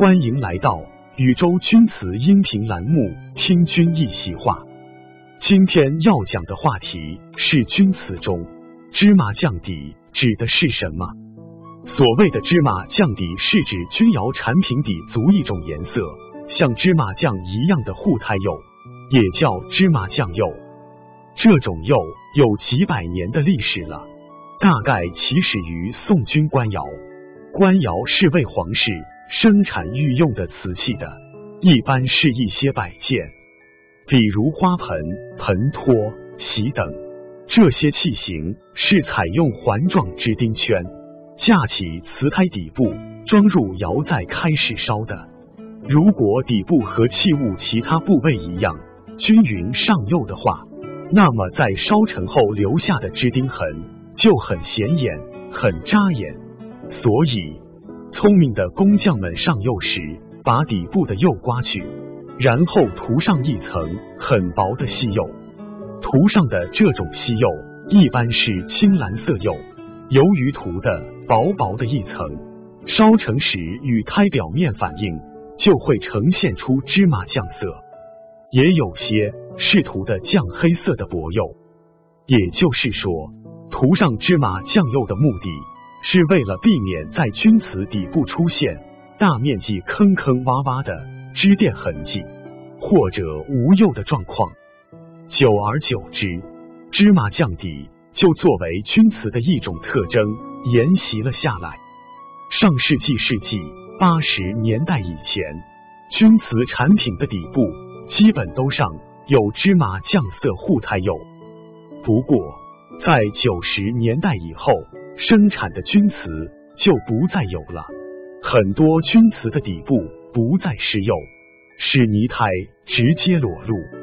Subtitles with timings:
[0.00, 0.80] 欢迎来到
[1.16, 4.62] 宇宙钧瓷音频栏目，听君一席话。
[5.42, 8.46] 今天要讲的话题是钧瓷中
[8.92, 11.06] 芝麻酱底指的是什么？
[11.96, 16.00] 所谓的芝麻酱底，是指钧窑产品底足一种颜色
[16.48, 18.58] 像芝麻酱一样的固态釉，
[19.10, 20.50] 也叫芝麻酱釉。
[21.36, 21.94] 这种釉
[22.36, 24.06] 有几百年的历史了，
[24.60, 26.82] 大概起始于宋军官窑。
[27.50, 28.92] 官窑是为皇室
[29.30, 31.06] 生产御用的瓷器的，
[31.62, 33.26] 一般是一些摆件，
[34.06, 34.86] 比如花盆、
[35.38, 35.94] 盆托、
[36.38, 36.86] 席等。
[37.48, 40.84] 这些器型是采用环状支钉圈
[41.38, 42.92] 架起瓷胎底部，
[43.24, 45.26] 装入窑再开始烧的。
[45.88, 48.78] 如果底部和器物其他部位一样
[49.16, 50.66] 均匀上釉的话，
[51.10, 53.66] 那么在烧成后留下的支钉痕
[54.20, 55.18] 就很显眼、
[55.52, 56.34] 很扎眼。
[57.02, 57.60] 所以，
[58.12, 60.00] 聪明的工匠们上釉时，
[60.44, 61.84] 把底部的釉刮去，
[62.38, 65.28] 然后涂上一层很薄的细釉。
[66.02, 67.48] 涂上的这种细釉
[67.88, 69.56] 一般是青蓝色釉，
[70.08, 72.14] 由于涂的薄薄的一层，
[72.86, 75.18] 烧成时与胎表面反应，
[75.58, 77.74] 就会呈现出芝麻酱色。
[78.50, 81.54] 也有些是涂的酱黑色的薄釉，
[82.26, 83.30] 也就是说，
[83.80, 85.48] 涂上芝麻酱釉的目的
[86.02, 88.78] 是为了避免在钧瓷底部出现
[89.18, 90.94] 大面积坑坑洼洼的
[91.34, 92.22] 支垫痕迹，
[92.78, 94.50] 或者无釉的状况。
[95.30, 96.42] 久而久之，
[96.92, 100.28] 芝麻酱底就作为钧瓷的一种特征
[100.66, 101.78] 沿袭了下来。
[102.50, 103.62] 上世纪世纪
[103.98, 105.42] 八十年代以前，
[106.18, 107.66] 钧瓷产品的底部
[108.10, 108.86] 基本都上
[109.26, 111.18] 有芝麻酱色护胎釉。
[112.04, 112.36] 不过，
[113.02, 114.74] 在九十年代以后，
[115.16, 116.14] 生产的钧瓷
[116.76, 117.86] 就不再有了，
[118.42, 119.96] 很多钧瓷的底部
[120.34, 121.14] 不再施釉，
[121.78, 122.44] 使泥胎
[122.84, 123.99] 直接裸露。